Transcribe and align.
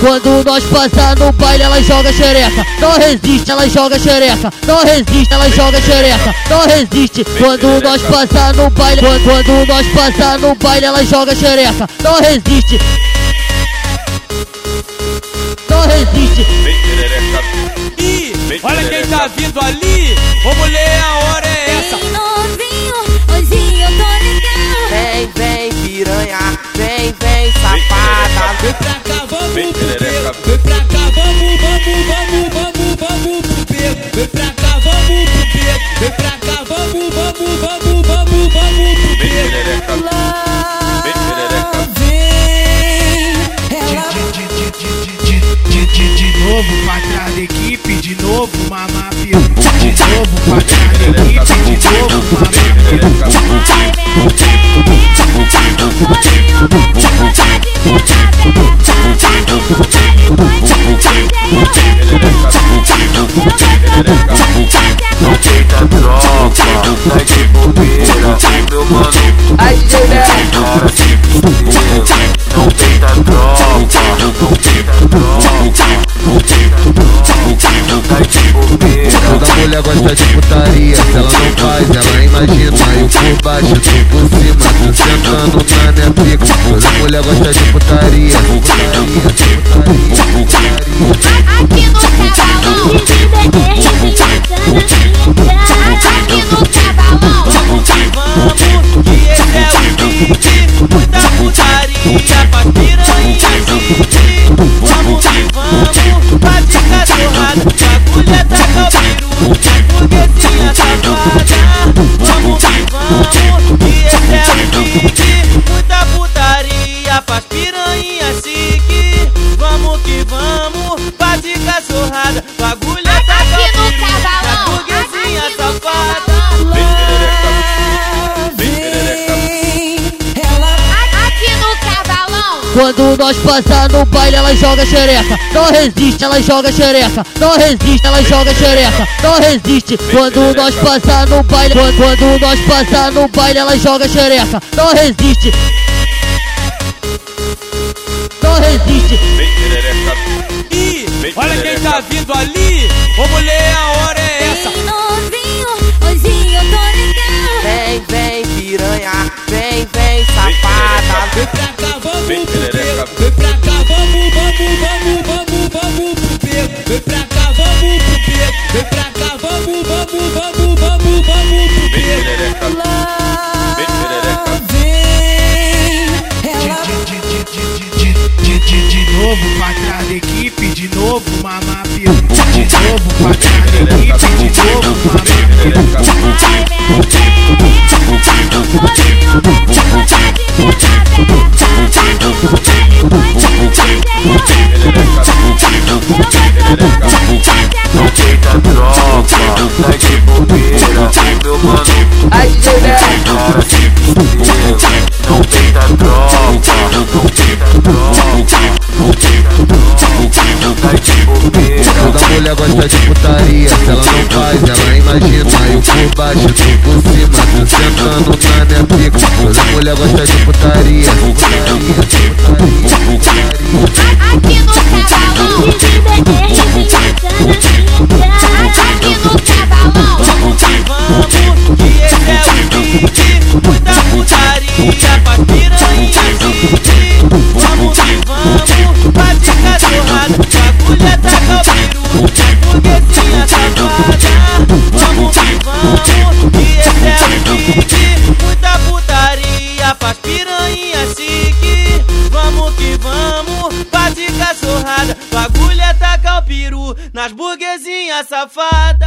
Quando 0.00 0.42
nós 0.44 0.64
passar 0.64 1.14
no 1.18 1.30
baile, 1.32 1.62
ela 1.62 1.82
joga 1.82 2.10
xereca. 2.10 2.66
Não 2.80 2.92
resiste, 2.92 3.50
ela 3.50 3.68
joga 3.68 3.98
xereca. 3.98 4.50
Não 4.66 4.82
resiste, 4.82 5.34
ela 5.34 5.50
joga 5.50 5.78
xereca. 5.82 6.34
Não 6.48 6.66
resiste. 6.66 7.24
Quando 7.38 7.82
nós 7.82 8.00
passar 8.02 8.54
no 8.54 8.70
baile, 8.70 9.02
quando, 9.22 9.66
nós 9.66 9.86
passar 9.88 10.38
no 10.38 10.54
baile, 10.54 10.86
ela 10.86 11.04
joga 11.04 11.34
xereca. 11.34 11.86
Não 12.02 12.18
resiste. 12.18 12.80
Não 15.68 15.82
resiste. 15.82 16.46
Ih, 17.98 18.60
olha 18.62 18.88
quem 18.88 19.06
tá 19.06 19.28
vindo 19.36 19.60
ali. 19.60 20.16
Ô 20.46 20.54
mulher, 20.54 21.19
pro. 29.68 30.50
Vem 30.50 30.58
pra 30.58 30.80
cá, 30.84 31.10
vamos, 31.14 31.60
vamos, 31.60 32.06
vamos, 32.06 32.48
vamos, 32.54 32.96
vamos 32.98 33.40
pro 33.46 33.60
beco. 33.68 34.16
Vem 34.16 34.26
pra 34.28 34.48
cá, 34.50 34.72
vamos 34.78 35.30
pro 35.30 35.44
beco. 35.52 35.84
Vem 36.00 36.10
pra 36.12 36.30
cá, 36.30 36.64
vamos, 36.68 37.08
vamos, 37.14 37.60
vamos, 37.60 38.06
vamos, 38.06 38.52
vamos 38.52 38.94
pro 38.98 39.12
beco. 39.16 39.94
Lá 40.04 41.02
vem 41.04 41.12
ela. 41.12 41.70
de, 44.10 44.44
de, 44.44 44.66
de, 45.24 45.36
de, 45.68 45.86
de, 45.86 46.04
de 46.16 46.28
novo 46.44 46.72
pra 46.84 46.96
trás 47.00 47.30
da 47.34 47.40
equipe, 47.40 47.94
de 47.96 48.14
novo 48.22 48.50
mamá 48.68 49.10
piu. 49.22 49.38
De 49.78 49.90
novo 50.14 50.34
pra 50.46 50.60
trás 50.60 50.92
da 50.98 51.06
equipe, 51.08 51.76
de 51.76 51.88
novo 52.08 52.20
mamá 52.34 52.50
Vai, 54.30 54.69
tá 67.08 67.16
ai. 69.58 69.76
Toda 79.30 79.54
mulher 79.54 79.82
gosta 79.82 80.14
de 80.14 80.22
putaria, 80.24 80.96
ela 81.14 81.30
não 81.30 81.52
faz, 81.56 81.90
ela 81.90 82.24
imagina 82.24 82.76
Eu 82.98 83.08
por 83.08 83.42
baixo, 83.42 83.74
tu 83.74 84.04
por 84.10 84.28
cima, 84.28 84.66
tu 84.78 84.92
sentando 84.94 85.58
na 85.84 85.92
minha 85.92 86.10
pica 86.10 86.46
Toda 86.68 86.90
mulher 86.98 87.22
gosta 87.22 87.52
de 87.52 87.72
putaria, 87.72 88.36
putaria 102.02 102.48
pra 102.48 102.69
Quando 132.80 133.14
nós 133.18 133.36
passar 133.36 133.92
no 133.92 134.06
baile, 134.06 134.36
ela 134.36 134.56
joga 134.56 134.86
xereca. 134.86 135.38
Não 135.52 135.70
resiste, 135.70 136.24
ela 136.24 136.40
joga 136.40 136.72
xereca. 136.72 137.26
Não 137.38 137.54
resiste, 137.58 138.06
ela 138.06 138.22
joga 138.22 138.54
xereca. 138.54 139.06
Não 139.22 139.38
resiste. 139.38 139.98
Quando 140.10 140.54
nós 140.56 140.74
passar 140.76 141.26
no 141.26 141.42
baile, 141.42 141.74
quando, 141.74 142.40
nós 142.40 142.58
passar 142.60 143.12
no 143.12 143.28
baile, 143.28 143.58
ela 143.58 143.76
joga 143.76 144.08
xereca. 144.08 144.62
Não 144.74 144.94
resiste. 144.94 145.52
Não 148.42 148.54
resiste. 148.54 149.20
Ih, 150.72 151.06
olha 151.36 151.56
quem 151.58 151.78
tá 151.80 152.00
vindo 152.08 152.32
ali. 152.32 152.88
Ô 153.18 153.28
mulher, 153.28 153.74
novo 179.30 179.46
pra 179.58 179.72
trás 179.74 180.08
da 180.08 180.14
equipe, 180.14 180.66
de 180.70 180.88
novo 180.96 181.22
mamá 181.40 181.82
piu. 181.94 182.12
De 182.52 182.64
novo 182.88 183.08
pra 183.22 183.32
trás 183.34 183.70
da 183.70 183.80
equipe, 183.96 184.50
de 184.50 184.64
novo 184.74 185.08
mamá 185.08 185.36
piu. 185.62 186.99
Mulher 212.50 212.56
gosta 212.56 212.88
de 212.88 212.96
putaria, 213.06 213.68
se 213.68 213.90
ela 213.90 214.04
não 214.04 214.24
faz, 214.30 214.62
ela 214.62 214.96
imagina 214.96 215.50
Eu 215.72 215.82
por 215.82 216.14
baixo, 216.16 216.48
tu 216.48 216.78
por 216.82 217.02
cima, 217.02 217.38
tu 217.50 217.66
sentando 217.66 218.30
na 218.58 218.64
minha 218.64 218.84
pica 218.84 219.18
Toda 219.36 219.64
mulher 219.72 219.96
gosta 219.96 220.26
de 220.26 220.44
putaria, 220.44 221.09
nas 257.20 257.32
burguesinhas 257.32 258.28
safada. 258.28 258.99